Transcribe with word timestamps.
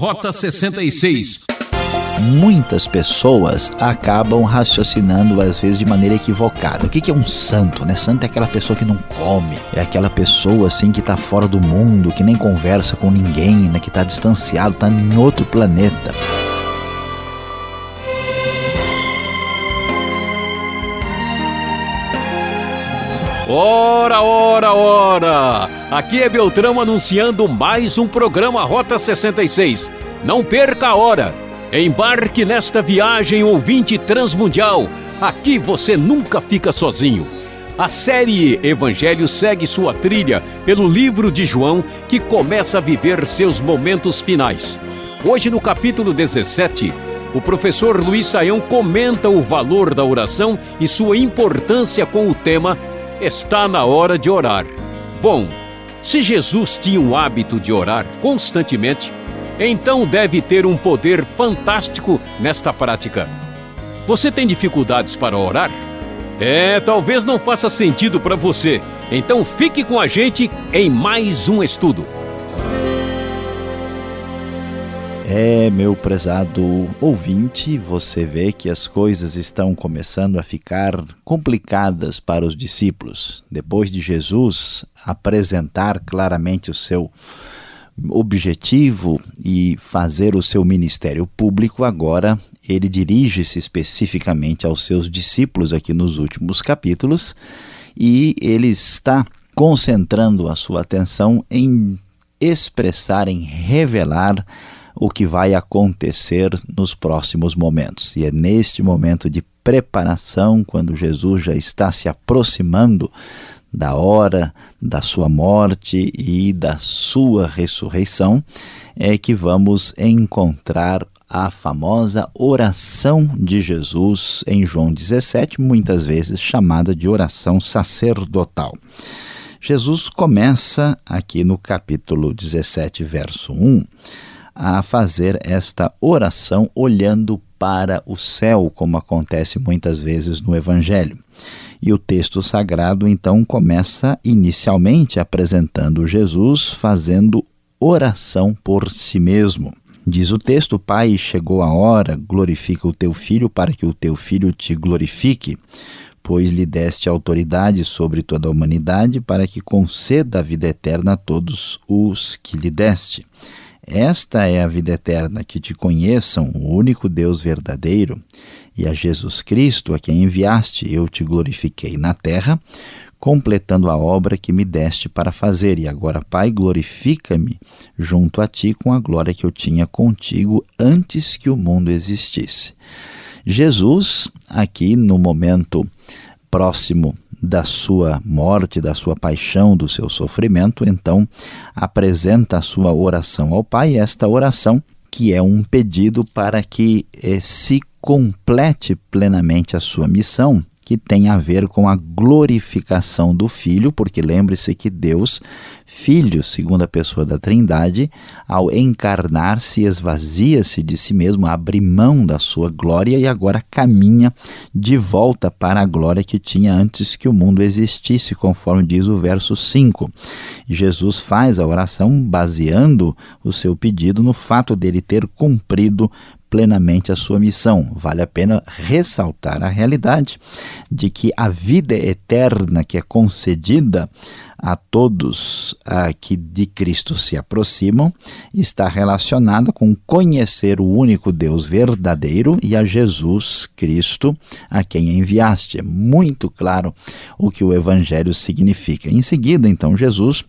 Rota 0.00 0.32
66. 0.32 1.40
Muitas 2.20 2.86
pessoas 2.86 3.70
acabam 3.78 4.42
raciocinando 4.44 5.42
às 5.42 5.60
vezes 5.60 5.76
de 5.76 5.84
maneira 5.84 6.14
equivocada. 6.14 6.86
O 6.86 6.88
que 6.88 7.10
é 7.10 7.14
um 7.14 7.26
santo? 7.26 7.84
Né? 7.84 7.94
Santo 7.94 8.22
é 8.22 8.26
aquela 8.26 8.46
pessoa 8.46 8.74
que 8.74 8.84
não 8.86 8.96
come, 8.96 9.58
é 9.76 9.82
aquela 9.82 10.08
pessoa 10.08 10.68
assim 10.68 10.90
que 10.90 11.00
está 11.00 11.18
fora 11.18 11.46
do 11.46 11.60
mundo, 11.60 12.12
que 12.12 12.24
nem 12.24 12.34
conversa 12.34 12.96
com 12.96 13.10
ninguém, 13.10 13.68
né? 13.68 13.78
que 13.78 13.88
está 13.88 14.02
distanciado, 14.02 14.72
está 14.72 14.88
em 14.88 15.18
outro 15.18 15.44
planeta. 15.44 16.14
Ora, 23.52 24.22
ora, 24.22 24.72
ora! 24.72 25.68
Aqui 25.90 26.22
é 26.22 26.28
Beltrão 26.28 26.80
anunciando 26.80 27.48
mais 27.48 27.98
um 27.98 28.06
programa 28.06 28.62
Rota 28.62 28.96
66. 28.96 29.90
Não 30.24 30.44
perca 30.44 30.86
a 30.86 30.94
hora! 30.94 31.34
Embarque 31.72 32.44
nesta 32.44 32.80
viagem 32.80 33.42
ouvinte 33.42 33.98
transmundial. 33.98 34.88
Aqui 35.20 35.58
você 35.58 35.96
nunca 35.96 36.40
fica 36.40 36.70
sozinho. 36.70 37.26
A 37.76 37.88
série 37.88 38.60
Evangelho 38.62 39.26
segue 39.26 39.66
sua 39.66 39.92
trilha 39.92 40.44
pelo 40.64 40.86
livro 40.86 41.28
de 41.28 41.44
João, 41.44 41.82
que 42.06 42.20
começa 42.20 42.78
a 42.78 42.80
viver 42.80 43.26
seus 43.26 43.60
momentos 43.60 44.20
finais. 44.20 44.78
Hoje, 45.24 45.50
no 45.50 45.60
capítulo 45.60 46.14
17, 46.14 46.92
o 47.34 47.40
professor 47.40 48.00
Luiz 48.00 48.26
Saião 48.26 48.60
comenta 48.60 49.28
o 49.28 49.42
valor 49.42 49.92
da 49.92 50.04
oração 50.04 50.56
e 50.80 50.86
sua 50.86 51.16
importância 51.16 52.06
com 52.06 52.28
o 52.28 52.34
tema 52.34 52.78
está 53.20 53.68
na 53.68 53.84
hora 53.84 54.18
de 54.18 54.30
orar. 54.30 54.66
Bom, 55.20 55.46
se 56.02 56.22
Jesus 56.22 56.78
tinha 56.78 57.00
o 57.00 57.14
hábito 57.14 57.60
de 57.60 57.72
orar 57.72 58.06
constantemente, 58.22 59.12
então 59.58 60.06
deve 60.06 60.40
ter 60.40 60.64
um 60.64 60.76
poder 60.76 61.24
fantástico 61.24 62.20
nesta 62.38 62.72
prática. 62.72 63.28
Você 64.06 64.32
tem 64.32 64.46
dificuldades 64.46 65.14
para 65.16 65.36
orar? 65.36 65.70
É, 66.40 66.80
talvez 66.80 67.26
não 67.26 67.38
faça 67.38 67.68
sentido 67.68 68.18
para 68.18 68.34
você. 68.34 68.80
Então 69.12 69.44
fique 69.44 69.84
com 69.84 70.00
a 70.00 70.06
gente 70.06 70.50
em 70.72 70.88
mais 70.88 71.48
um 71.48 71.62
estudo. 71.62 72.06
É, 75.32 75.70
meu 75.70 75.94
prezado 75.94 76.92
ouvinte, 77.00 77.78
você 77.78 78.24
vê 78.26 78.50
que 78.50 78.68
as 78.68 78.88
coisas 78.88 79.36
estão 79.36 79.76
começando 79.76 80.40
a 80.40 80.42
ficar 80.42 81.04
complicadas 81.24 82.18
para 82.18 82.44
os 82.44 82.56
discípulos. 82.56 83.44
Depois 83.48 83.92
de 83.92 84.00
Jesus 84.00 84.84
apresentar 85.06 86.00
claramente 86.00 86.68
o 86.68 86.74
seu 86.74 87.12
objetivo 88.08 89.20
e 89.40 89.76
fazer 89.78 90.34
o 90.34 90.42
seu 90.42 90.64
ministério 90.64 91.28
público, 91.28 91.84
agora 91.84 92.36
ele 92.68 92.88
dirige-se 92.88 93.56
especificamente 93.56 94.66
aos 94.66 94.84
seus 94.84 95.08
discípulos 95.08 95.72
aqui 95.72 95.94
nos 95.94 96.18
últimos 96.18 96.60
capítulos 96.60 97.36
e 97.96 98.34
ele 98.42 98.66
está 98.66 99.24
concentrando 99.54 100.48
a 100.48 100.56
sua 100.56 100.80
atenção 100.80 101.44
em 101.48 101.96
expressar, 102.40 103.28
em 103.28 103.42
revelar 103.42 104.44
o 105.00 105.08
que 105.08 105.24
vai 105.24 105.54
acontecer 105.54 106.50
nos 106.76 106.94
próximos 106.94 107.54
momentos. 107.54 108.14
E 108.16 108.26
é 108.26 108.30
neste 108.30 108.82
momento 108.82 109.30
de 109.30 109.40
preparação, 109.64 110.62
quando 110.62 110.94
Jesus 110.94 111.42
já 111.42 111.54
está 111.54 111.90
se 111.90 112.06
aproximando 112.06 113.10
da 113.72 113.94
hora 113.94 114.52
da 114.80 115.00
sua 115.00 115.26
morte 115.26 116.12
e 116.18 116.52
da 116.52 116.76
sua 116.78 117.46
ressurreição, 117.46 118.44
é 118.94 119.16
que 119.16 119.32
vamos 119.32 119.94
encontrar 119.96 121.06
a 121.30 121.50
famosa 121.50 122.28
oração 122.34 123.26
de 123.38 123.62
Jesus 123.62 124.44
em 124.46 124.66
João 124.66 124.92
17, 124.92 125.62
muitas 125.62 126.04
vezes 126.04 126.38
chamada 126.38 126.94
de 126.94 127.08
oração 127.08 127.58
sacerdotal. 127.58 128.76
Jesus 129.62 130.10
começa 130.10 130.98
aqui 131.06 131.42
no 131.42 131.56
capítulo 131.56 132.34
17, 132.34 133.02
verso 133.02 133.54
1 133.54 133.86
a 134.62 134.82
fazer 134.82 135.40
esta 135.42 135.90
oração 136.02 136.70
olhando 136.74 137.40
para 137.58 138.02
o 138.04 138.14
céu, 138.14 138.70
como 138.74 138.98
acontece 138.98 139.58
muitas 139.58 139.98
vezes 139.98 140.42
no 140.42 140.54
Evangelho. 140.54 141.18
E 141.80 141.94
o 141.94 141.98
texto 141.98 142.42
sagrado 142.42 143.08
então 143.08 143.42
começa 143.42 144.18
inicialmente 144.22 145.18
apresentando 145.18 146.06
Jesus 146.06 146.68
fazendo 146.74 147.42
oração 147.80 148.54
por 148.62 148.90
si 148.90 149.18
mesmo. 149.18 149.72
Diz 150.06 150.30
o 150.30 150.36
texto: 150.36 150.78
Pai, 150.78 151.16
chegou 151.16 151.62
a 151.62 151.72
hora, 151.72 152.14
glorifica 152.14 152.86
o 152.86 152.94
teu 152.94 153.14
filho 153.14 153.48
para 153.48 153.72
que 153.72 153.86
o 153.86 153.94
teu 153.94 154.14
filho 154.14 154.52
te 154.52 154.74
glorifique, 154.74 155.56
pois 156.22 156.50
lhe 156.50 156.66
deste 156.66 157.08
autoridade 157.08 157.82
sobre 157.82 158.22
toda 158.22 158.46
a 158.46 158.50
humanidade 158.50 159.22
para 159.22 159.46
que 159.46 159.62
conceda 159.62 160.40
a 160.40 160.42
vida 160.42 160.68
eterna 160.68 161.12
a 161.12 161.16
todos 161.16 161.80
os 161.88 162.36
que 162.36 162.58
lhe 162.58 162.70
deste. 162.70 163.24
Esta 163.86 164.46
é 164.46 164.62
a 164.62 164.68
vida 164.68 164.92
eterna, 164.92 165.42
que 165.42 165.58
te 165.58 165.74
conheçam 165.74 166.50
o 166.54 166.74
único 166.74 167.08
Deus 167.08 167.42
verdadeiro 167.42 168.22
e 168.76 168.86
a 168.86 168.94
Jesus 168.94 169.42
Cristo, 169.42 169.94
a 169.94 169.98
quem 169.98 170.22
enviaste, 170.22 170.92
eu 170.92 171.08
te 171.08 171.24
glorifiquei 171.24 171.96
na 171.96 172.14
terra, 172.14 172.60
completando 173.18 173.90
a 173.90 173.96
obra 173.96 174.38
que 174.38 174.52
me 174.52 174.64
deste 174.64 175.08
para 175.08 175.30
fazer. 175.32 175.78
E 175.78 175.86
agora, 175.86 176.24
Pai, 176.28 176.50
glorifica-me 176.50 177.58
junto 177.98 178.40
a 178.40 178.46
ti 178.46 178.72
com 178.72 178.92
a 178.92 178.98
glória 178.98 179.34
que 179.34 179.44
eu 179.44 179.50
tinha 179.50 179.86
contigo 179.86 180.64
antes 180.78 181.36
que 181.36 181.50
o 181.50 181.56
mundo 181.56 181.90
existisse. 181.90 182.74
Jesus, 183.44 184.28
aqui 184.48 184.96
no 184.96 185.18
momento 185.18 185.86
próximo 186.50 187.14
da 187.42 187.64
sua 187.64 188.20
morte, 188.24 188.80
da 188.80 188.94
sua 188.94 189.16
paixão, 189.16 189.76
do 189.76 189.88
seu 189.88 190.08
sofrimento, 190.08 190.88
então 190.88 191.26
apresenta 191.74 192.58
a 192.58 192.62
sua 192.62 192.92
oração 192.92 193.54
ao 193.54 193.64
Pai, 193.64 193.96
esta 193.96 194.28
oração 194.28 194.82
que 195.10 195.32
é 195.34 195.42
um 195.42 195.62
pedido 195.62 196.24
para 196.24 196.62
que 196.62 197.06
eh, 197.20 197.40
se 197.40 197.80
complete 198.00 198.94
plenamente 199.10 199.76
a 199.76 199.80
sua 199.80 200.06
missão 200.06 200.64
que 200.90 200.96
tem 200.96 201.28
a 201.28 201.38
ver 201.38 201.68
com 201.68 201.88
a 201.88 201.94
glorificação 201.94 203.32
do 203.32 203.46
Filho, 203.46 203.92
porque 203.92 204.20
lembre-se 204.20 204.74
que 204.74 204.90
Deus, 204.90 205.40
Filho, 205.92 206.40
segunda 206.44 206.86
pessoa 206.86 207.26
da 207.26 207.36
Trindade, 207.36 208.08
ao 208.46 208.70
encarnar-se, 208.70 209.82
esvazia-se 209.82 210.84
de 210.84 210.96
si 210.96 211.12
mesmo, 211.12 211.48
abre 211.48 211.80
mão 211.80 212.24
da 212.24 212.38
sua 212.38 212.70
glória 212.70 213.18
e 213.18 213.26
agora 213.26 213.62
caminha 213.68 214.32
de 214.72 214.96
volta 214.96 215.50
para 215.50 215.80
a 215.80 215.84
glória 215.84 216.22
que 216.22 216.38
tinha 216.38 216.72
antes 216.72 217.16
que 217.16 217.28
o 217.28 217.32
mundo 217.32 217.60
existisse, 217.60 218.36
conforme 218.36 218.84
diz 218.84 219.08
o 219.08 219.16
verso 219.18 219.56
5. 219.56 220.08
Jesus 220.68 221.18
faz 221.18 221.58
a 221.58 221.66
oração 221.66 222.22
baseando 222.22 223.14
o 223.42 223.52
seu 223.52 223.74
pedido 223.74 224.22
no 224.22 224.32
fato 224.32 224.76
dele 224.76 225.00
ter 225.00 225.26
cumprido 225.26 226.08
plenamente 226.50 227.12
a 227.12 227.16
sua 227.16 227.38
missão. 227.38 227.90
Vale 227.94 228.20
a 228.20 228.26
pena 228.26 228.62
ressaltar 228.66 229.62
a 229.62 229.68
realidade 229.68 230.38
de 230.90 231.08
que 231.08 231.30
a 231.36 231.48
vida 231.48 231.94
eterna 231.94 232.82
que 232.82 232.98
é 232.98 233.02
concedida 233.02 234.10
a 234.62 234.76
todos 234.76 235.74
a 235.84 236.12
que 236.12 236.36
de 236.36 236.66
Cristo 236.66 237.16
se 237.16 237.36
aproximam 237.36 238.12
está 238.52 238.88
relacionada 238.88 239.72
com 239.72 239.94
conhecer 240.06 240.80
o 240.80 240.86
único 240.86 241.32
Deus 241.32 241.64
verdadeiro 241.64 242.58
e 242.62 242.76
a 242.76 242.84
Jesus 242.84 243.66
Cristo 243.66 244.36
a 244.68 244.84
quem 244.84 245.18
enviaste. 245.18 245.78
É 245.78 245.82
muito 245.82 246.50
claro 246.50 246.94
o 247.38 247.50
que 247.50 247.64
o 247.64 247.72
evangelho 247.72 248.34
significa. 248.34 249.08
Em 249.08 249.22
seguida, 249.22 249.68
então, 249.68 249.96
Jesus 249.96 250.44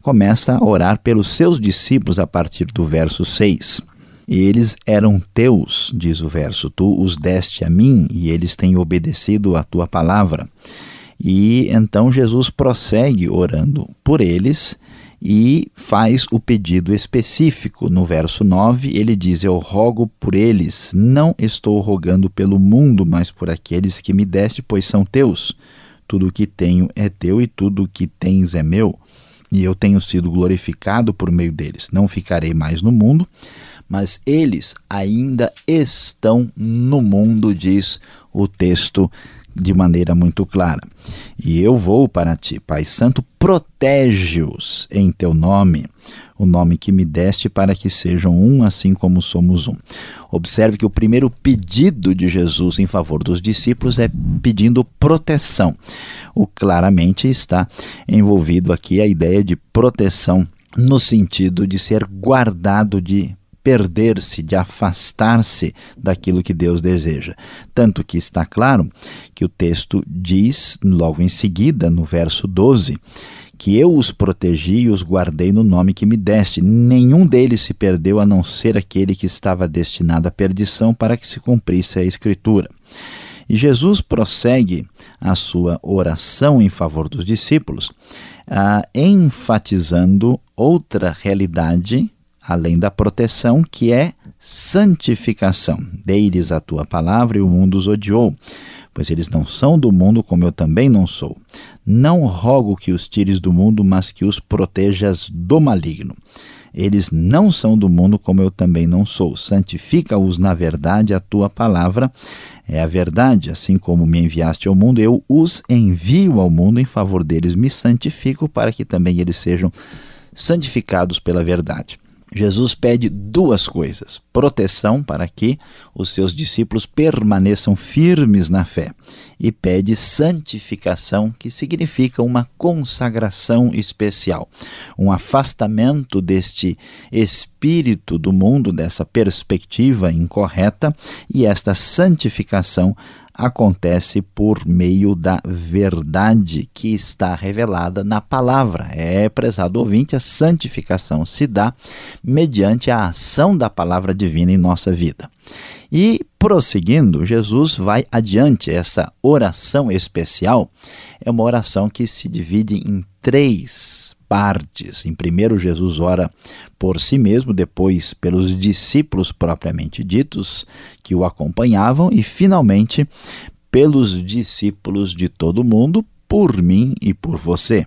começa 0.00 0.56
a 0.56 0.64
orar 0.64 0.98
pelos 1.00 1.28
seus 1.28 1.60
discípulos 1.60 2.18
a 2.18 2.26
partir 2.26 2.66
do 2.66 2.84
verso 2.84 3.24
6. 3.24 3.80
Eles 4.26 4.76
eram 4.86 5.20
teus, 5.34 5.92
diz 5.94 6.20
o 6.20 6.28
verso, 6.28 6.70
tu 6.70 7.00
os 7.00 7.16
deste 7.16 7.64
a 7.64 7.70
mim 7.70 8.06
e 8.10 8.30
eles 8.30 8.56
têm 8.56 8.76
obedecido 8.76 9.56
à 9.56 9.64
tua 9.64 9.86
palavra. 9.86 10.48
E 11.24 11.68
então 11.68 12.10
Jesus 12.10 12.50
prossegue 12.50 13.30
orando 13.30 13.88
por 14.02 14.20
eles 14.20 14.76
e 15.22 15.70
faz 15.72 16.26
o 16.32 16.40
pedido 16.40 16.92
específico. 16.92 17.88
No 17.88 18.04
verso 18.04 18.42
9, 18.42 18.90
ele 18.96 19.14
diz: 19.14 19.44
Eu 19.44 19.56
rogo 19.58 20.08
por 20.18 20.34
eles, 20.34 20.90
não 20.92 21.32
estou 21.38 21.80
rogando 21.80 22.28
pelo 22.28 22.58
mundo, 22.58 23.06
mas 23.06 23.30
por 23.30 23.48
aqueles 23.48 24.00
que 24.00 24.12
me 24.12 24.24
deste, 24.24 24.60
pois 24.62 24.84
são 24.84 25.04
teus. 25.04 25.56
Tudo 26.08 26.26
o 26.26 26.32
que 26.32 26.44
tenho 26.44 26.90
é 26.96 27.08
teu 27.08 27.40
e 27.40 27.46
tudo 27.46 27.84
o 27.84 27.88
que 27.88 28.08
tens 28.08 28.56
é 28.56 28.62
meu. 28.64 28.98
E 29.52 29.62
eu 29.62 29.76
tenho 29.76 30.00
sido 30.00 30.30
glorificado 30.30 31.14
por 31.14 31.30
meio 31.30 31.52
deles. 31.52 31.88
Não 31.92 32.08
ficarei 32.08 32.52
mais 32.52 32.82
no 32.82 32.90
mundo, 32.90 33.28
mas 33.88 34.20
eles 34.26 34.74
ainda 34.90 35.52
estão 35.68 36.50
no 36.56 37.00
mundo, 37.00 37.54
diz 37.54 38.00
o 38.32 38.48
texto 38.48 39.10
de 39.54 39.74
maneira 39.74 40.14
muito 40.14 40.44
clara. 40.46 40.80
E 41.42 41.60
eu 41.60 41.76
vou 41.76 42.08
para 42.08 42.36
ti, 42.36 42.60
Pai 42.60 42.84
Santo, 42.84 43.24
protege-os 43.38 44.86
em 44.90 45.10
teu 45.10 45.34
nome, 45.34 45.86
o 46.38 46.46
nome 46.46 46.76
que 46.76 46.92
me 46.92 47.04
deste 47.04 47.48
para 47.48 47.74
que 47.74 47.90
sejam 47.90 48.36
um, 48.36 48.62
assim 48.62 48.94
como 48.94 49.20
somos 49.20 49.68
um. 49.68 49.76
Observe 50.30 50.76
que 50.76 50.86
o 50.86 50.90
primeiro 50.90 51.30
pedido 51.30 52.14
de 52.14 52.28
Jesus 52.28 52.78
em 52.78 52.86
favor 52.86 53.22
dos 53.22 53.40
discípulos 53.40 53.98
é 53.98 54.08
pedindo 54.40 54.84
proteção. 54.84 55.74
O 56.34 56.46
claramente 56.46 57.28
está 57.28 57.68
envolvido 58.08 58.72
aqui 58.72 59.00
a 59.00 59.06
ideia 59.06 59.42
de 59.42 59.56
proteção 59.56 60.46
no 60.76 60.98
sentido 60.98 61.66
de 61.66 61.78
ser 61.78 62.04
guardado 62.04 63.00
de 63.00 63.36
perder-se, 63.62 64.42
de 64.42 64.56
afastar-se 64.56 65.74
daquilo 65.96 66.42
que 66.42 66.52
Deus 66.52 66.80
deseja. 66.80 67.34
Tanto 67.74 68.04
que 68.04 68.18
está 68.18 68.44
claro 68.44 68.90
que 69.34 69.44
o 69.44 69.48
texto 69.48 70.02
diz, 70.06 70.78
logo 70.82 71.22
em 71.22 71.28
seguida, 71.28 71.90
no 71.90 72.04
verso 72.04 72.46
12, 72.46 72.96
que 73.56 73.76
eu 73.76 73.94
os 73.94 74.10
protegi 74.10 74.80
e 74.80 74.88
os 74.88 75.04
guardei 75.04 75.52
no 75.52 75.62
nome 75.62 75.94
que 75.94 76.04
me 76.04 76.16
deste. 76.16 76.60
Nenhum 76.60 77.24
deles 77.24 77.60
se 77.60 77.72
perdeu 77.72 78.18
a 78.18 78.26
não 78.26 78.42
ser 78.42 78.76
aquele 78.76 79.14
que 79.14 79.26
estava 79.26 79.68
destinado 79.68 80.26
à 80.26 80.30
perdição 80.30 80.92
para 80.92 81.16
que 81.16 81.26
se 81.26 81.38
cumprisse 81.38 81.98
a 81.98 82.02
Escritura. 82.02 82.68
E 83.48 83.54
Jesus 83.54 84.00
prossegue 84.00 84.86
a 85.20 85.34
sua 85.34 85.78
oração 85.82 86.60
em 86.60 86.68
favor 86.68 87.08
dos 87.08 87.24
discípulos, 87.24 87.92
ah, 88.48 88.82
enfatizando 88.94 90.40
outra 90.56 91.16
realidade 91.16 92.10
além 92.46 92.78
da 92.78 92.90
proteção, 92.90 93.62
que 93.62 93.92
é 93.92 94.12
santificação. 94.38 95.78
Dei-lhes 96.04 96.50
a 96.50 96.60
tua 96.60 96.84
palavra 96.84 97.38
e 97.38 97.40
o 97.40 97.48
mundo 97.48 97.76
os 97.76 97.86
odiou, 97.86 98.34
pois 98.92 99.10
eles 99.10 99.28
não 99.28 99.46
são 99.46 99.78
do 99.78 99.92
mundo, 99.92 100.22
como 100.22 100.44
eu 100.44 100.52
também 100.52 100.88
não 100.88 101.06
sou. 101.06 101.36
Não 101.86 102.26
rogo 102.26 102.76
que 102.76 102.92
os 102.92 103.08
tires 103.08 103.38
do 103.38 103.52
mundo, 103.52 103.84
mas 103.84 104.10
que 104.10 104.24
os 104.24 104.40
protejas 104.40 105.30
do 105.32 105.60
maligno. 105.60 106.16
Eles 106.74 107.10
não 107.10 107.50
são 107.50 107.76
do 107.76 107.88
mundo, 107.88 108.18
como 108.18 108.40
eu 108.40 108.50
também 108.50 108.86
não 108.86 109.04
sou. 109.04 109.36
Santifica-os 109.36 110.38
na 110.38 110.54
verdade, 110.54 111.12
a 111.12 111.20
tua 111.20 111.50
palavra 111.50 112.10
é 112.66 112.80
a 112.80 112.86
verdade. 112.86 113.50
Assim 113.50 113.76
como 113.76 114.06
me 114.06 114.20
enviaste 114.20 114.68
ao 114.68 114.74
mundo, 114.74 115.00
eu 115.00 115.22
os 115.28 115.62
envio 115.68 116.40
ao 116.40 116.48
mundo 116.48 116.80
em 116.80 116.84
favor 116.84 117.22
deles, 117.22 117.54
me 117.54 117.68
santifico 117.68 118.48
para 118.48 118.72
que 118.72 118.84
também 118.84 119.20
eles 119.20 119.36
sejam 119.36 119.70
santificados 120.34 121.18
pela 121.18 121.44
verdade. 121.44 121.98
Jesus 122.34 122.74
pede 122.74 123.08
duas 123.08 123.68
coisas: 123.68 124.20
proteção 124.32 125.02
para 125.02 125.28
que 125.28 125.58
os 125.94 126.10
seus 126.10 126.32
discípulos 126.32 126.86
permaneçam 126.86 127.76
firmes 127.76 128.48
na 128.48 128.64
fé, 128.64 128.92
e 129.38 129.52
pede 129.52 129.94
santificação, 129.94 131.34
que 131.38 131.50
significa 131.50 132.22
uma 132.22 132.48
consagração 132.56 133.70
especial, 133.74 134.48
um 134.96 135.12
afastamento 135.12 136.22
deste 136.22 136.78
espírito 137.10 138.18
do 138.18 138.32
mundo, 138.32 138.72
dessa 138.72 139.04
perspectiva 139.04 140.12
incorreta, 140.12 140.94
e 141.32 141.44
esta 141.44 141.74
santificação 141.74 142.96
acontece 143.34 144.20
por 144.20 144.66
meio 144.66 145.14
da 145.14 145.40
verdade 145.44 146.68
que 146.72 146.94
está 146.94 147.34
revelada 147.34 148.04
na 148.04 148.20
palavra. 148.20 148.88
É, 148.92 149.28
prezado 149.28 149.78
ouvinte, 149.78 150.14
a 150.14 150.20
santificação 150.20 151.24
se 151.24 151.46
dá 151.46 151.74
mediante 152.22 152.90
a 152.90 153.06
ação 153.06 153.56
da 153.56 153.70
palavra 153.70 154.14
divina 154.14 154.52
em 154.52 154.58
nossa 154.58 154.92
vida. 154.92 155.30
E 155.94 156.24
prosseguindo, 156.38 157.26
Jesus 157.26 157.76
vai 157.76 158.06
adiante. 158.10 158.70
Essa 158.70 159.12
oração 159.22 159.92
especial 159.92 160.70
é 161.20 161.30
uma 161.30 161.42
oração 161.42 161.90
que 161.90 162.06
se 162.06 162.30
divide 162.30 162.76
em 162.76 163.04
três 163.20 164.16
partes. 164.26 165.04
Em 165.04 165.14
primeiro, 165.14 165.58
Jesus 165.58 166.00
ora 166.00 166.30
por 166.78 166.98
si 166.98 167.18
mesmo, 167.18 167.52
depois 167.52 168.14
pelos 168.14 168.58
discípulos 168.58 169.30
propriamente 169.30 170.02
ditos 170.02 170.64
que 171.02 171.14
o 171.14 171.26
acompanhavam 171.26 172.08
e 172.10 172.22
finalmente 172.22 173.06
pelos 173.70 174.22
discípulos 174.24 175.14
de 175.14 175.28
todo 175.28 175.62
mundo, 175.62 176.02
por 176.26 176.62
mim 176.62 176.94
e 177.02 177.12
por 177.12 177.36
você. 177.36 177.86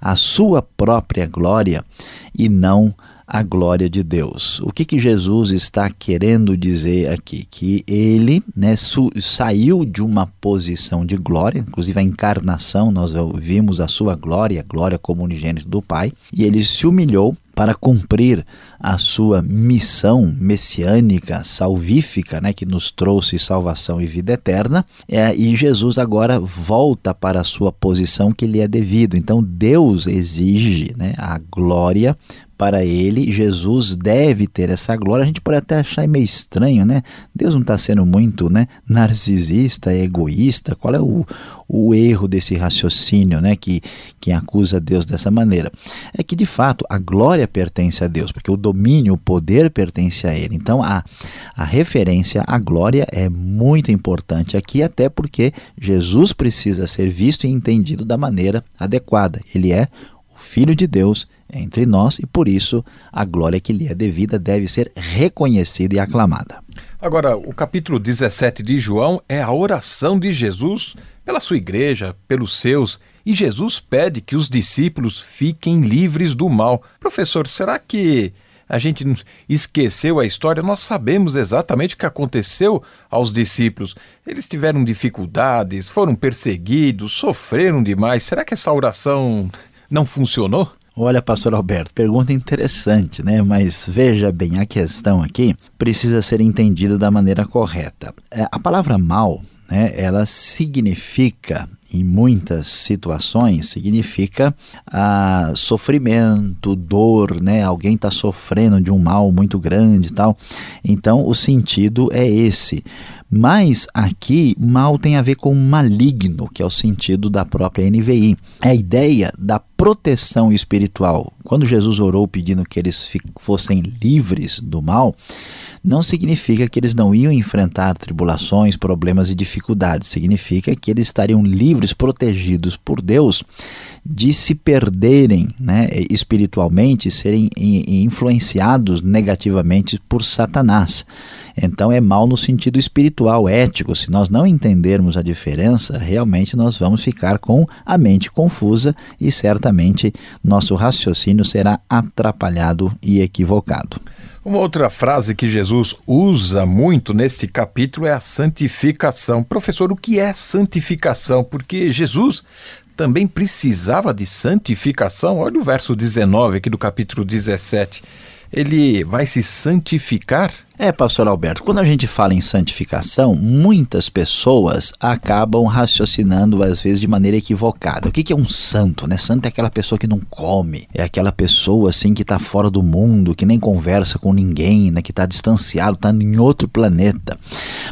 a 0.01 0.15
sua 0.15 0.63
própria 0.63 1.27
glória 1.27 1.85
e 2.33 2.49
não 2.49 2.91
a 2.97 3.14
glória 3.43 3.89
de 3.89 4.03
Deus. 4.03 4.59
O 4.61 4.71
que, 4.71 4.85
que 4.85 4.99
Jesus 4.99 5.49
está 5.49 5.89
querendo 5.89 6.55
dizer 6.55 7.09
aqui? 7.09 7.47
Que 7.49 7.83
ele 7.87 8.43
né, 8.55 8.75
saiu 8.75 9.83
de 9.83 10.01
uma 10.01 10.27
posição 10.39 11.05
de 11.05 11.17
glória, 11.17 11.59
inclusive 11.59 11.99
a 11.99 12.03
encarnação, 12.03 12.91
nós 12.91 13.13
vimos 13.35 13.79
a 13.79 13.87
sua 13.87 14.15
glória, 14.15 14.59
a 14.59 14.63
glória 14.63 14.97
como 14.97 15.23
unigênito 15.23 15.67
do 15.67 15.81
Pai, 15.81 16.11
e 16.31 16.43
ele 16.43 16.63
se 16.63 16.85
humilhou 16.85 17.35
para 17.55 17.73
cumprir 17.73 18.45
a 18.77 18.97
sua 18.97 19.41
missão 19.41 20.35
messiânica, 20.37 21.41
salvífica, 21.45 22.41
né, 22.41 22.51
que 22.51 22.65
nos 22.65 22.91
trouxe 22.91 23.39
salvação 23.39 24.01
e 24.01 24.05
vida 24.05 24.33
eterna, 24.33 24.85
é, 25.07 25.33
e 25.33 25.55
Jesus 25.55 25.97
agora 25.97 26.37
volta 26.37 27.13
para 27.13 27.39
a 27.39 27.45
sua 27.45 27.71
posição 27.71 28.33
que 28.33 28.45
lhe 28.45 28.59
é 28.59 28.67
devido. 28.67 29.15
Então 29.15 29.41
Deus 29.41 30.05
exige 30.05 30.93
né, 30.97 31.13
a 31.17 31.39
glória 31.49 32.17
para 32.57 32.85
ele, 32.85 33.31
Jesus 33.31 33.95
deve 33.95 34.47
ter 34.47 34.69
essa 34.69 34.95
glória. 34.95 35.23
A 35.23 35.25
gente 35.25 35.41
pode 35.41 35.57
até 35.57 35.79
achar 35.79 36.07
meio 36.07 36.23
estranho, 36.23 36.85
né? 36.85 37.03
Deus 37.33 37.53
não 37.53 37.61
está 37.61 37.77
sendo 37.77 38.05
muito 38.05 38.49
né, 38.49 38.67
narcisista, 38.87 39.93
egoísta. 39.93 40.75
Qual 40.75 40.95
é 40.95 40.99
o, 40.99 41.25
o 41.67 41.93
erro 41.93 42.27
desse 42.27 42.55
raciocínio, 42.55 43.41
né? 43.41 43.55
Que 43.55 43.81
quem 44.21 44.33
acusa 44.33 44.79
Deus 44.79 45.05
dessa 45.05 45.29
maneira 45.29 45.71
é 46.17 46.23
que 46.23 46.35
de 46.35 46.45
fato 46.45 46.85
a 46.89 46.97
glória 46.97 47.47
pertence 47.47 48.03
a 48.03 48.07
Deus, 48.07 48.31
porque 48.31 48.49
o 48.49 48.57
domínio, 48.57 49.13
o 49.13 49.17
poder 49.17 49.69
pertence 49.69 50.25
a 50.25 50.33
Ele. 50.33 50.55
Então 50.55 50.81
a, 50.81 51.03
a 51.55 51.65
referência 51.65 52.43
à 52.47 52.57
glória 52.57 53.05
é 53.11 53.27
muito 53.27 53.91
importante 53.91 54.55
aqui, 54.55 54.81
até 54.81 55.09
porque 55.09 55.53
Jesus 55.79 56.31
precisa 56.31 56.87
ser 56.87 57.09
visto 57.09 57.45
e 57.45 57.49
entendido 57.49 58.05
da 58.05 58.17
maneira 58.17 58.63
adequada. 58.79 59.41
Ele 59.53 59.71
é 59.71 59.89
o 60.35 60.39
Filho 60.39 60.75
de 60.75 60.85
Deus 60.85 61.27
entre 61.51 61.85
nós 61.85 62.19
e 62.19 62.25
por 62.25 62.47
isso 62.47 62.83
a 63.11 63.23
glória 63.23 63.59
que 63.59 63.71
lhe 63.71 63.87
é 63.87 63.93
devida 63.93 64.37
deve 64.37 64.67
ser 64.67 64.91
reconhecida 64.95 65.95
e 65.95 65.99
aclamada. 65.99 66.63
Agora, 66.99 67.37
o 67.37 67.53
capítulo 67.53 67.99
17 67.99 68.61
de 68.61 68.77
João 68.77 69.21
é 69.29 69.41
a 69.41 69.51
oração 69.51 70.19
de 70.19 70.31
Jesus 70.31 70.95
pela 71.23 71.39
sua 71.39 71.57
igreja, 71.57 72.15
pelos 72.27 72.57
seus, 72.57 72.99
e 73.25 73.33
Jesus 73.33 73.79
pede 73.79 74.21
que 74.21 74.35
os 74.35 74.49
discípulos 74.49 75.19
fiquem 75.19 75.81
livres 75.81 76.35
do 76.35 76.47
mal. 76.49 76.83
Professor, 76.99 77.47
será 77.47 77.79
que 77.79 78.33
a 78.67 78.77
gente 78.77 79.05
esqueceu 79.47 80.19
a 80.19 80.25
história? 80.25 80.61
Nós 80.61 80.81
sabemos 80.81 81.35
exatamente 81.35 81.95
o 81.95 81.97
que 81.97 82.05
aconteceu 82.05 82.83
aos 83.09 83.31
discípulos. 83.31 83.95
Eles 84.25 84.47
tiveram 84.47 84.83
dificuldades, 84.83 85.89
foram 85.89 86.15
perseguidos, 86.15 87.13
sofreram 87.13 87.81
demais. 87.81 88.23
Será 88.23 88.43
que 88.43 88.53
essa 88.53 88.71
oração 88.71 89.49
não 89.89 90.05
funcionou? 90.05 90.71
Olha, 90.97 91.21
pastor 91.21 91.53
Alberto, 91.53 91.93
pergunta 91.93 92.31
interessante, 92.31 93.21
né? 93.21 93.41
Mas 93.41 93.85
veja 93.87 94.31
bem, 94.31 94.59
a 94.59 94.65
questão 94.65 95.21
aqui 95.21 95.53
precisa 95.77 96.21
ser 96.21 96.39
entendida 96.39 96.97
da 96.97 97.11
maneira 97.11 97.45
correta. 97.45 98.13
É, 98.31 98.47
a 98.49 98.57
palavra 98.57 98.97
mal, 98.97 99.41
né, 99.69 99.91
ela 99.97 100.25
significa 100.25 101.67
em 101.93 102.03
muitas 102.03 102.67
situações 102.67 103.69
significa 103.69 104.53
ah, 104.87 105.53
sofrimento, 105.55 106.75
dor, 106.75 107.41
né? 107.41 107.63
Alguém 107.63 107.95
está 107.95 108.11
sofrendo 108.11 108.81
de 108.81 108.91
um 108.91 108.99
mal 108.99 109.31
muito 109.31 109.57
grande 109.59 110.07
e 110.07 110.11
tal. 110.11 110.37
Então 110.83 111.25
o 111.25 111.33
sentido 111.33 112.09
é 112.11 112.27
esse. 112.27 112.83
Mas 113.37 113.85
aqui, 113.93 114.55
mal 114.57 114.97
tem 114.97 115.17
a 115.17 115.21
ver 115.21 115.35
com 115.35 115.53
maligno, 115.53 116.49
que 116.53 116.61
é 116.61 116.65
o 116.65 116.69
sentido 116.69 117.29
da 117.29 117.43
própria 117.43 117.89
NVI. 117.89 118.37
É 118.63 118.69
a 118.69 118.73
ideia 118.73 119.33
da 119.37 119.59
proteção 119.59 120.53
espiritual. 120.53 121.33
Quando 121.43 121.65
Jesus 121.65 121.99
orou 121.99 122.25
pedindo 122.29 122.63
que 122.63 122.79
eles 122.79 123.11
fossem 123.41 123.81
livres 124.01 124.61
do 124.61 124.81
mal, 124.81 125.13
não 125.83 126.01
significa 126.01 126.69
que 126.69 126.79
eles 126.79 126.95
não 126.95 127.13
iam 127.13 127.29
enfrentar 127.29 127.97
tribulações, 127.97 128.77
problemas 128.77 129.29
e 129.29 129.35
dificuldades. 129.35 130.07
Significa 130.07 130.73
que 130.73 130.89
eles 130.89 131.09
estariam 131.09 131.43
livres, 131.43 131.91
protegidos 131.91 132.77
por 132.77 133.01
Deus 133.01 133.43
de 134.05 134.31
se 134.31 134.53
perderem 134.53 135.47
né, 135.59 135.89
espiritualmente, 136.11 137.09
serem 137.09 137.49
influenciados 137.57 139.01
negativamente 139.01 139.99
por 140.07 140.23
Satanás. 140.23 141.05
Então 141.57 141.91
é 141.91 141.99
mal 141.99 142.27
no 142.27 142.37
sentido 142.37 142.77
espiritual, 142.77 143.49
ético. 143.49 143.95
Se 143.95 144.11
nós 144.11 144.29
não 144.29 144.45
entendermos 144.45 145.17
a 145.17 145.23
diferença, 145.23 145.97
realmente 145.97 146.55
nós 146.55 146.77
vamos 146.77 147.03
ficar 147.03 147.39
com 147.39 147.65
a 147.83 147.97
mente 147.97 148.29
confusa 148.29 148.95
e 149.19 149.31
certamente 149.31 150.13
nosso 150.43 150.75
raciocínio 150.75 151.43
será 151.43 151.79
atrapalhado 151.89 152.95
e 153.01 153.21
equivocado. 153.21 153.99
Uma 154.43 154.59
outra 154.59 154.91
frase 154.91 155.33
que 155.33 155.47
Jesus 155.47 155.95
usa 156.05 156.67
muito 156.67 157.15
neste 157.15 157.47
capítulo 157.47 158.05
é 158.05 158.11
a 158.11 158.19
santificação. 158.19 159.41
Professor, 159.41 159.91
o 159.91 159.95
que 159.95 160.19
é 160.19 160.33
santificação? 160.33 161.43
Porque 161.43 161.89
Jesus 161.89 162.43
também 162.95 163.27
precisava 163.27 164.13
de 164.13 164.25
santificação. 164.25 165.39
Olha 165.39 165.59
o 165.59 165.63
verso 165.63 165.95
19 165.95 166.57
aqui 166.57 166.69
do 166.69 166.77
capítulo 166.77 167.25
17. 167.25 168.03
Ele 168.51 169.03
vai 169.03 169.25
se 169.25 169.43
santificar 169.43 170.53
é, 170.77 170.91
pastor 170.91 171.27
Alberto, 171.27 171.63
quando 171.63 171.77
a 171.77 171.85
gente 171.85 172.05
fala 172.05 172.33
em 172.33 172.41
santificação, 172.41 173.33
muitas 173.33 174.09
pessoas 174.09 174.91
acabam 174.99 175.63
raciocinando 175.63 176.61
às 176.61 176.81
vezes 176.81 176.99
de 176.99 177.07
maneira 177.07 177.37
equivocada. 177.37 178.09
O 178.09 178.11
que 178.11 178.33
é 178.33 178.35
um 178.35 178.47
santo, 178.47 179.07
né? 179.07 179.17
Santo 179.17 179.45
é 179.45 179.47
aquela 179.47 179.69
pessoa 179.69 179.97
que 179.97 180.05
não 180.05 180.19
come, 180.29 180.85
é 180.93 181.03
aquela 181.03 181.31
pessoa 181.31 181.89
assim 181.91 182.13
que 182.13 182.23
está 182.23 182.37
fora 182.39 182.69
do 182.69 182.83
mundo, 182.83 183.33
que 183.33 183.45
nem 183.45 183.57
conversa 183.57 184.19
com 184.19 184.33
ninguém, 184.33 184.91
né? 184.91 185.01
que 185.01 185.11
está 185.11 185.25
distanciado, 185.25 185.95
está 185.95 186.11
em 186.11 186.37
outro 186.37 186.67
planeta. 186.67 187.37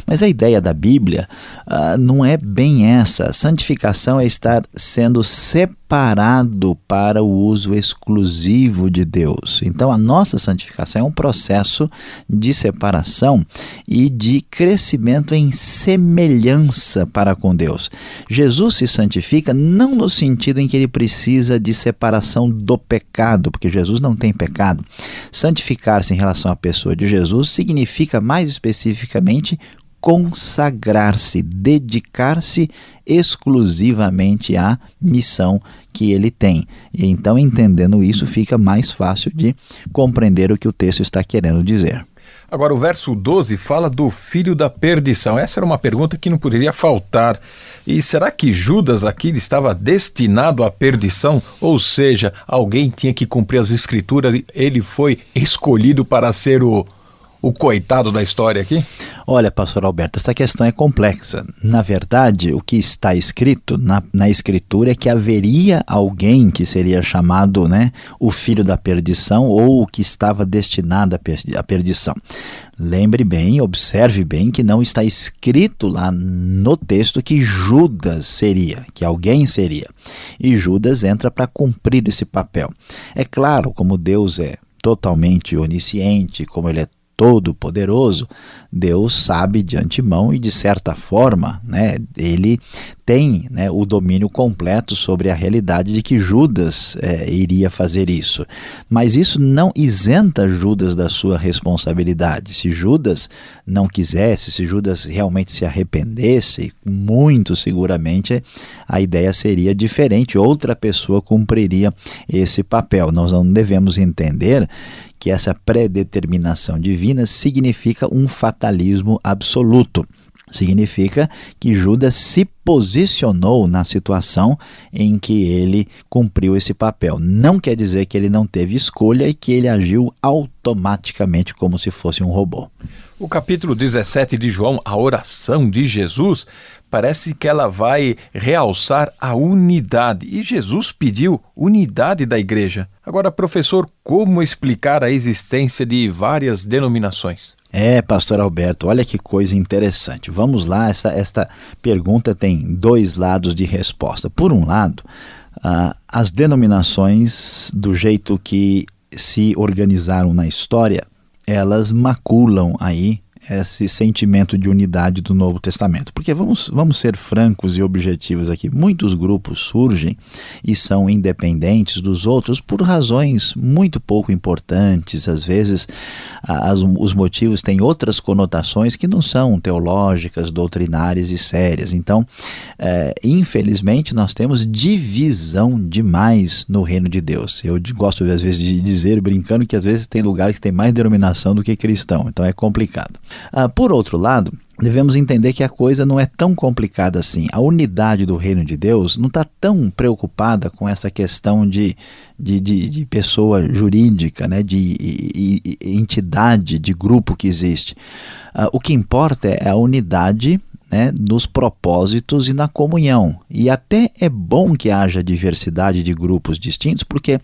Mas 0.06 0.22
a 0.22 0.28
ideia 0.28 0.60
da 0.60 0.74
Bíblia 0.74 1.26
uh, 1.66 1.96
não 1.98 2.22
é 2.22 2.36
bem 2.36 2.86
essa. 2.86 3.32
Santificação 3.32 4.20
é 4.20 4.26
estar 4.26 4.62
sendo 4.74 5.24
separado 5.24 6.76
para 6.86 7.22
o 7.22 7.30
uso 7.30 7.74
exclusivo 7.74 8.90
de 8.90 9.04
Deus. 9.04 9.62
Então 9.64 9.90
a 9.90 9.96
nossa 9.96 10.38
santificação 10.38 11.02
é 11.02 11.04
um 11.04 11.12
processo 11.12 11.90
de 12.28 12.52
separação 12.52 12.73
separação 12.74 13.46
e 13.86 14.10
de 14.10 14.40
crescimento 14.42 15.34
em 15.34 15.52
semelhança 15.52 17.06
para 17.06 17.36
com 17.36 17.54
Deus. 17.54 17.90
Jesus 18.28 18.76
se 18.76 18.88
santifica 18.88 19.54
não 19.54 19.94
no 19.94 20.10
sentido 20.10 20.60
em 20.60 20.66
que 20.66 20.76
ele 20.76 20.88
precisa 20.88 21.58
de 21.58 21.72
separação 21.72 22.50
do 22.50 22.76
pecado, 22.76 23.50
porque 23.50 23.70
Jesus 23.70 24.00
não 24.00 24.16
tem 24.16 24.32
pecado. 24.32 24.84
Santificar-se 25.30 26.12
em 26.12 26.16
relação 26.16 26.50
à 26.50 26.56
pessoa 26.56 26.96
de 26.96 27.06
Jesus 27.06 27.50
significa 27.50 28.20
mais 28.20 28.48
especificamente 28.48 29.58
consagrar-se, 30.04 31.40
dedicar-se 31.40 32.68
exclusivamente 33.06 34.54
à 34.54 34.78
missão 35.00 35.62
que 35.94 36.12
ele 36.12 36.30
tem. 36.30 36.66
E 36.92 37.06
então, 37.06 37.38
entendendo 37.38 38.02
isso, 38.02 38.26
fica 38.26 38.58
mais 38.58 38.90
fácil 38.90 39.32
de 39.34 39.56
compreender 39.94 40.52
o 40.52 40.58
que 40.58 40.68
o 40.68 40.72
texto 40.74 41.00
está 41.00 41.24
querendo 41.24 41.64
dizer. 41.64 42.04
Agora, 42.50 42.74
o 42.74 42.78
verso 42.78 43.14
12 43.14 43.56
fala 43.56 43.88
do 43.90 44.10
filho 44.10 44.54
da 44.54 44.70
perdição. 44.70 45.38
Essa 45.38 45.60
era 45.60 45.66
uma 45.66 45.78
pergunta 45.78 46.16
que 46.18 46.30
não 46.30 46.38
poderia 46.38 46.72
faltar. 46.72 47.38
E 47.86 48.00
será 48.00 48.30
que 48.30 48.52
Judas 48.52 49.04
aqui 49.04 49.28
estava 49.30 49.74
destinado 49.74 50.62
à 50.62 50.70
perdição? 50.70 51.42
Ou 51.60 51.78
seja, 51.78 52.32
alguém 52.46 52.90
tinha 52.90 53.12
que 53.12 53.26
cumprir 53.26 53.58
as 53.58 53.70
escrituras, 53.70 54.40
ele 54.54 54.80
foi 54.80 55.18
escolhido 55.34 56.04
para 56.04 56.32
ser 56.32 56.62
o, 56.62 56.86
o 57.44 57.52
coitado 57.52 58.10
da 58.10 58.22
história 58.22 58.62
aqui? 58.62 58.82
Olha, 59.26 59.50
pastor 59.50 59.84
Alberto, 59.84 60.18
essa 60.18 60.32
questão 60.32 60.66
é 60.66 60.72
complexa. 60.72 61.46
Na 61.62 61.82
verdade, 61.82 62.54
o 62.54 62.60
que 62.60 62.76
está 62.76 63.14
escrito 63.14 63.76
na, 63.76 64.02
na 64.12 64.28
escritura 64.30 64.92
é 64.92 64.94
que 64.94 65.08
haveria 65.08 65.84
alguém 65.86 66.50
que 66.50 66.64
seria 66.64 67.02
chamado 67.02 67.68
né, 67.68 67.92
o 68.18 68.30
filho 68.30 68.64
da 68.64 68.76
perdição 68.76 69.46
ou 69.46 69.82
o 69.82 69.86
que 69.86 70.00
estava 70.00 70.46
destinado 70.46 71.16
à 71.16 71.62
perdição. 71.62 72.14
Lembre 72.78 73.22
bem, 73.24 73.60
observe 73.60 74.24
bem 74.24 74.50
que 74.50 74.62
não 74.62 74.82
está 74.82 75.04
escrito 75.04 75.86
lá 75.86 76.10
no 76.10 76.76
texto 76.76 77.22
que 77.22 77.40
Judas 77.40 78.26
seria, 78.26 78.84
que 78.92 79.04
alguém 79.04 79.46
seria. 79.46 79.88
E 80.40 80.56
Judas 80.58 81.04
entra 81.04 81.30
para 81.30 81.46
cumprir 81.46 82.08
esse 82.08 82.24
papel. 82.24 82.72
É 83.14 83.24
claro, 83.24 83.70
como 83.70 83.96
Deus 83.96 84.40
é 84.40 84.56
totalmente 84.84 85.56
onisciente, 85.56 86.44
como 86.44 86.68
ele 86.68 86.80
é 86.80 86.88
todo-poderoso, 87.16 88.28
Deus 88.70 89.14
sabe 89.14 89.62
de 89.62 89.76
antemão 89.76 90.32
e 90.32 90.38
de 90.38 90.50
certa 90.50 90.94
forma, 90.94 91.60
né, 91.64 91.96
ele 92.16 92.60
tem 93.04 93.46
né, 93.50 93.70
o 93.70 93.84
domínio 93.84 94.30
completo 94.30 94.96
sobre 94.96 95.30
a 95.30 95.34
realidade 95.34 95.92
de 95.92 96.02
que 96.02 96.18
Judas 96.18 96.96
é, 97.02 97.30
iria 97.30 97.68
fazer 97.68 98.08
isso. 98.08 98.46
Mas 98.88 99.14
isso 99.14 99.40
não 99.40 99.70
isenta 99.74 100.48
Judas 100.48 100.94
da 100.94 101.08
sua 101.08 101.36
responsabilidade. 101.36 102.54
Se 102.54 102.70
Judas 102.70 103.28
não 103.66 103.86
quisesse, 103.86 104.50
se 104.50 104.66
Judas 104.66 105.04
realmente 105.04 105.52
se 105.52 105.64
arrependesse, 105.64 106.72
muito 106.84 107.54
seguramente 107.54 108.42
a 108.88 109.00
ideia 109.00 109.32
seria 109.32 109.74
diferente, 109.74 110.38
outra 110.38 110.74
pessoa 110.74 111.20
cumpriria 111.20 111.92
esse 112.28 112.62
papel. 112.62 113.12
Nós 113.12 113.32
não 113.32 113.46
devemos 113.46 113.98
entender 113.98 114.68
que 115.18 115.30
essa 115.30 115.54
predeterminação 115.54 116.78
divina 116.78 117.26
significa 117.26 118.12
um 118.12 118.28
fatalismo 118.28 119.18
absoluto. 119.22 120.06
Significa 120.54 121.28
que 121.58 121.74
Judas 121.74 122.14
se 122.14 122.44
posicionou 122.64 123.66
na 123.66 123.84
situação 123.84 124.56
em 124.92 125.18
que 125.18 125.42
ele 125.50 125.88
cumpriu 126.08 126.56
esse 126.56 126.72
papel. 126.72 127.18
Não 127.18 127.58
quer 127.58 127.74
dizer 127.74 128.06
que 128.06 128.16
ele 128.16 128.30
não 128.30 128.46
teve 128.46 128.76
escolha 128.76 129.28
e 129.28 129.34
que 129.34 129.50
ele 129.50 129.66
agiu 129.66 130.14
automaticamente 130.22 131.52
como 131.54 131.76
se 131.76 131.90
fosse 131.90 132.22
um 132.22 132.28
robô. 132.28 132.70
O 133.18 133.28
capítulo 133.28 133.74
17 133.74 134.38
de 134.38 134.48
João, 134.48 134.80
a 134.84 134.96
oração 134.96 135.68
de 135.68 135.84
Jesus, 135.84 136.46
parece 136.94 137.34
que 137.34 137.48
ela 137.48 137.68
vai 137.68 138.14
realçar 138.32 139.12
a 139.20 139.34
unidade. 139.34 140.28
E 140.30 140.44
Jesus 140.44 140.92
pediu 140.92 141.42
unidade 141.56 142.24
da 142.24 142.38
igreja. 142.38 142.88
Agora, 143.04 143.32
professor, 143.32 143.84
como 144.04 144.40
explicar 144.40 145.02
a 145.02 145.10
existência 145.10 145.84
de 145.84 146.08
várias 146.08 146.64
denominações? 146.64 147.56
É, 147.72 148.00
pastor 148.00 148.38
Alberto, 148.38 148.86
olha 148.86 149.04
que 149.04 149.18
coisa 149.18 149.56
interessante. 149.56 150.30
Vamos 150.30 150.66
lá, 150.66 150.88
essa, 150.88 151.08
esta 151.08 151.48
pergunta 151.82 152.32
tem 152.32 152.62
dois 152.76 153.16
lados 153.16 153.56
de 153.56 153.64
resposta. 153.64 154.30
Por 154.30 154.52
um 154.52 154.64
lado, 154.64 155.02
uh, 155.56 155.92
as 156.06 156.30
denominações, 156.30 157.72
do 157.74 157.92
jeito 157.92 158.38
que 158.38 158.86
se 159.10 159.52
organizaram 159.56 160.32
na 160.32 160.46
história, 160.46 161.02
elas 161.44 161.90
maculam 161.90 162.76
aí 162.78 163.23
esse 163.50 163.88
sentimento 163.88 164.56
de 164.56 164.68
unidade 164.68 165.20
do 165.20 165.34
Novo 165.34 165.60
Testamento. 165.60 166.12
Porque 166.12 166.32
vamos, 166.32 166.68
vamos 166.72 166.98
ser 166.98 167.16
francos 167.16 167.76
e 167.76 167.82
objetivos 167.82 168.50
aqui: 168.50 168.70
muitos 168.74 169.14
grupos 169.14 169.60
surgem 169.60 170.16
e 170.62 170.74
são 170.74 171.08
independentes 171.08 172.00
dos 172.00 172.26
outros 172.26 172.60
por 172.60 172.80
razões 172.82 173.54
muito 173.54 174.00
pouco 174.00 174.32
importantes. 174.32 175.28
Às 175.28 175.44
vezes, 175.44 175.86
as, 176.42 176.80
os 176.80 177.12
motivos 177.12 177.62
têm 177.62 177.80
outras 177.80 178.20
conotações 178.20 178.96
que 178.96 179.06
não 179.06 179.20
são 179.20 179.58
teológicas, 179.60 180.50
doutrinárias 180.50 181.30
e 181.30 181.38
sérias. 181.38 181.92
Então, 181.92 182.26
é, 182.78 183.14
infelizmente, 183.22 184.14
nós 184.14 184.34
temos 184.34 184.66
divisão 184.66 185.80
demais 185.88 186.66
no 186.68 186.82
reino 186.82 187.08
de 187.08 187.20
Deus. 187.20 187.62
Eu 187.64 187.80
gosto, 187.94 188.24
às 188.24 188.40
vezes, 188.40 188.60
de 188.60 188.80
dizer, 188.80 189.20
brincando, 189.20 189.66
que 189.66 189.76
às 189.76 189.84
vezes 189.84 190.06
tem 190.06 190.22
lugares 190.22 190.56
que 190.56 190.62
tem 190.62 190.72
mais 190.72 190.92
denominação 190.92 191.54
do 191.54 191.62
que 191.62 191.76
cristão. 191.76 192.26
Então, 192.28 192.44
é 192.44 192.52
complicado. 192.52 193.18
Ah, 193.52 193.68
por 193.68 193.92
outro 193.92 194.18
lado, 194.18 194.52
devemos 194.80 195.16
entender 195.16 195.52
que 195.52 195.62
a 195.62 195.68
coisa 195.68 196.04
não 196.04 196.18
é 196.18 196.26
tão 196.26 196.54
complicada 196.54 197.18
assim. 197.18 197.46
A 197.52 197.60
unidade 197.60 198.26
do 198.26 198.36
reino 198.36 198.64
de 198.64 198.76
Deus 198.76 199.16
não 199.16 199.28
está 199.28 199.44
tão 199.60 199.90
preocupada 199.90 200.70
com 200.70 200.88
essa 200.88 201.10
questão 201.10 201.68
de, 201.68 201.96
de, 202.38 202.60
de, 202.60 202.88
de 202.88 203.06
pessoa 203.06 203.62
jurídica, 203.68 204.48
né, 204.48 204.62
de, 204.62 204.96
de, 204.96 205.78
entidade, 205.82 206.78
de 206.78 206.92
grupo 206.92 207.36
que 207.36 207.46
existe. 207.46 207.94
Uh, 208.54 208.68
o 208.72 208.80
que 208.80 208.92
importa 208.92 209.48
é 209.48 209.68
a 209.68 209.76
unidade 209.76 210.60
né, 210.94 211.12
nos 211.18 211.44
propósitos 211.44 212.46
e 212.46 212.54
na 212.54 212.68
comunhão. 212.68 213.40
E 213.50 213.68
até 213.68 214.12
é 214.20 214.28
bom 214.28 214.76
que 214.76 214.92
haja 214.92 215.24
diversidade 215.24 216.04
de 216.04 216.14
grupos 216.14 216.56
distintos, 216.56 217.02
porque 217.02 217.40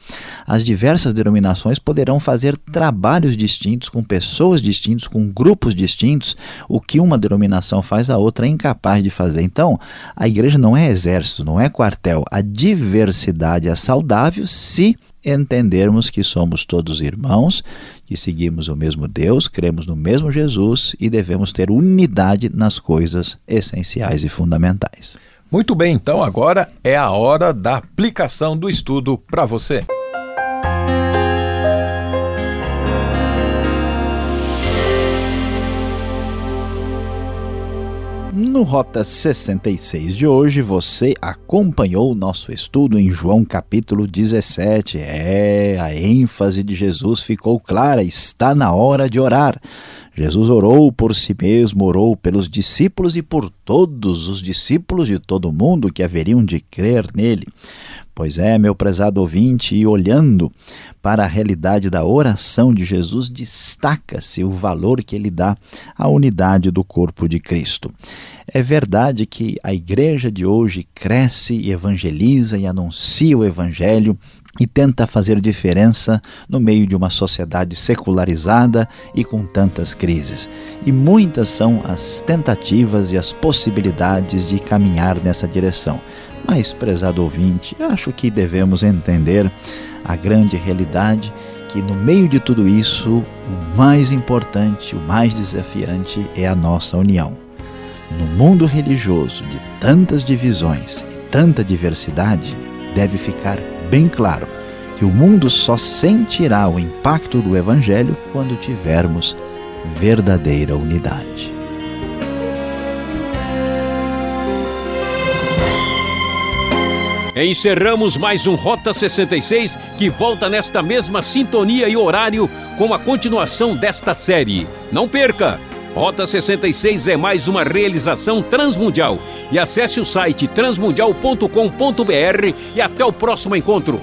as 0.47 0.65
diversas 0.65 1.13
denominações 1.13 1.77
poderão 1.77 2.21
fazer 2.21 2.57
trabalhos 2.57 3.37
distintos 3.37 3.89
com 3.89 4.05
pessoas 4.05 4.63
distintas, 4.63 5.09
com 5.09 5.27
grupos 5.27 5.75
distintos, 5.75 6.37
o 6.69 6.81
que 6.81 7.01
uma 7.01 7.19
denominação 7.19 7.83
faz, 7.83 8.09
a 8.09 8.17
outra 8.17 8.47
é 8.47 8.49
incapaz 8.49 9.03
de 9.03 9.11
fazer. 9.11 9.43
Então, 9.43 9.77
a 10.15 10.29
igreja 10.29 10.57
não 10.57 10.77
é 10.77 10.87
exército, 10.89 11.45
não 11.45 11.61
é 11.61 11.69
quartel. 11.69 12.23
A 12.31 12.41
diversidade 12.41 13.67
é 13.67 13.75
saudável 13.75 14.47
se 14.47 14.97
entendermos 15.25 16.11
que 16.11 16.25
somos 16.25 16.65
todos 16.65 17.01
irmãos, 17.01 17.63
que 18.07 18.17
seguimos 18.17 18.69
o 18.69 18.77
mesmo 18.77 19.07
Deus, 19.07 19.47
cremos 19.49 19.87
no 19.87 19.95
mesmo 19.95 20.33
Jesus 20.33 20.95
e 20.99 21.11
devemos 21.11 21.53
ter 21.53 21.71
unidade 21.71 22.51
nas 22.53 22.79
coisas 22.79 23.39
essenciais 23.47 24.25
e 24.25 24.29
fundamentais. 24.29 25.17
Muito 25.51 25.75
bem, 25.75 25.95
então 25.95 26.23
agora 26.23 26.71
é 26.83 26.97
a 26.97 27.11
hora 27.11 27.53
da 27.53 27.77
aplicação 27.77 28.57
do 28.57 28.71
estudo 28.71 29.19
para 29.19 29.45
você. 29.45 29.85
No 38.51 38.65
Rota 38.65 39.05
66 39.05 40.17
de 40.17 40.27
hoje, 40.27 40.61
você 40.61 41.15
acompanhou 41.23 42.11
o 42.11 42.17
nosso 42.17 42.51
estudo 42.53 42.99
em 42.99 43.09
João 43.09 43.45
capítulo 43.45 44.09
17. 44.09 44.99
É, 44.99 45.79
a 45.81 45.95
ênfase 45.95 46.65
de 46.65 46.75
Jesus 46.75 47.23
ficou 47.23 47.61
clara, 47.61 48.03
está 48.03 48.53
na 48.53 48.73
hora 48.73 49.09
de 49.09 49.21
orar. 49.21 49.57
Jesus 50.21 50.51
orou 50.51 50.93
por 50.93 51.15
si 51.15 51.35
mesmo, 51.41 51.87
orou 51.87 52.15
pelos 52.15 52.47
discípulos 52.47 53.17
e 53.17 53.23
por 53.23 53.49
todos 53.49 54.29
os 54.29 54.43
discípulos 54.43 55.09
de 55.09 55.19
todo 55.19 55.49
o 55.49 55.53
mundo 55.53 55.91
que 55.91 56.03
haveriam 56.03 56.45
de 56.45 56.61
crer 56.61 57.07
nele. 57.15 57.47
Pois 58.15 58.37
é, 58.37 58.59
meu 58.59 58.75
prezado 58.75 59.19
ouvinte, 59.23 59.75
e 59.75 59.87
olhando 59.87 60.53
para 61.01 61.25
a 61.25 61.27
realidade 61.27 61.89
da 61.89 62.05
oração 62.05 62.71
de 62.75 62.85
Jesus, 62.85 63.31
destaca-se 63.31 64.45
o 64.45 64.51
valor 64.51 65.03
que 65.03 65.17
ele 65.17 65.31
dá 65.31 65.57
à 65.97 66.07
unidade 66.07 66.71
do 66.71 66.85
corpo 66.85 67.27
de 67.27 67.41
Cristo. 67.41 67.91
É 68.47 68.63
verdade 68.63 69.25
que 69.25 69.57
a 69.63 69.73
igreja 69.73 70.31
de 70.31 70.45
hoje 70.45 70.87
cresce 70.95 71.55
e 71.55 71.71
evangeliza 71.71 72.59
e 72.59 72.67
anuncia 72.67 73.39
o 73.39 73.45
evangelho 73.45 74.19
e 74.59 74.67
tenta 74.67 75.07
fazer 75.07 75.41
diferença 75.41 76.21
no 76.49 76.59
meio 76.59 76.87
de 76.87 76.97
uma 76.97 77.11
sociedade 77.11 77.77
secularizada 77.77 78.89
e 79.15 79.23
com 79.23 79.45
tantas 79.45 79.95
crises. 79.95 80.49
E 80.85 80.91
muitas 80.91 81.49
são 81.49 81.83
as 81.85 82.21
tentativas 82.21 83.13
e 83.13 83.19
as 83.19 83.33
possibilidades 83.33 84.49
de 84.49 84.59
caminhar 84.59 85.17
nessa 85.19 85.47
direção. 85.47 86.01
Mas, 86.47 86.73
prezado 86.73 87.23
ouvinte, 87.23 87.77
acho 87.81 88.13
que 88.13 88.31
devemos 88.31 88.83
entender 88.83 89.51
a 90.05 90.17
grande 90.17 90.57
realidade 90.57 91.33
que 91.69 91.81
no 91.81 91.95
meio 91.95 92.29
de 92.29 92.41
tudo 92.41 92.67
isso, 92.67 93.19
o 93.19 93.77
mais 93.77 94.11
importante, 94.11 94.97
o 94.97 95.01
mais 95.01 95.33
desafiante 95.33 96.27
é 96.35 96.49
a 96.49 96.55
nossa 96.55 96.97
união. 96.97 97.39
No 98.19 98.27
mundo 98.27 98.67
religioso 98.67 99.45
de 99.45 99.61
tantas 99.81 100.25
divisões 100.25 101.03
e 101.03 101.19
tanta 101.31 101.63
diversidade, 101.63 102.57
deve 102.97 103.17
ficar 103.17 103.57
bem 103.91 104.09
claro 104.09 104.47
que 104.97 105.05
o 105.05 105.09
mundo 105.09 105.51
só 105.51 105.77
sentirá 105.77 106.69
o 106.69 106.79
impacto 106.79 107.39
do 107.39 107.57
Evangelho 107.57 108.17
quando 108.33 108.57
tivermos 108.57 109.37
verdadeira 109.97 110.77
unidade. 110.77 111.51
Encerramos 117.35 118.17
mais 118.17 118.47
um 118.47 118.55
Rota 118.55 118.93
66 118.93 119.79
que 119.97 120.11
volta 120.11 120.49
nesta 120.49 120.83
mesma 120.83 121.23
sintonia 121.23 121.89
e 121.89 121.97
horário 121.97 122.49
com 122.77 122.93
a 122.93 122.99
continuação 122.99 123.75
desta 123.75 124.13
série. 124.15 124.67
Não 124.93 125.09
perca! 125.09 125.70
Rota 125.95 126.25
66 126.25 127.09
é 127.09 127.17
mais 127.17 127.49
uma 127.49 127.65
realização 127.65 128.43
transmundial. 128.43 129.19
E 129.51 129.59
acesse 129.59 130.01
o 130.01 130.05
site 130.05 130.47
transmundial.com.br 130.47 132.55
e 132.75 132.81
até 132.81 133.05
o 133.05 133.13
próximo 133.13 133.57
encontro. 133.57 134.01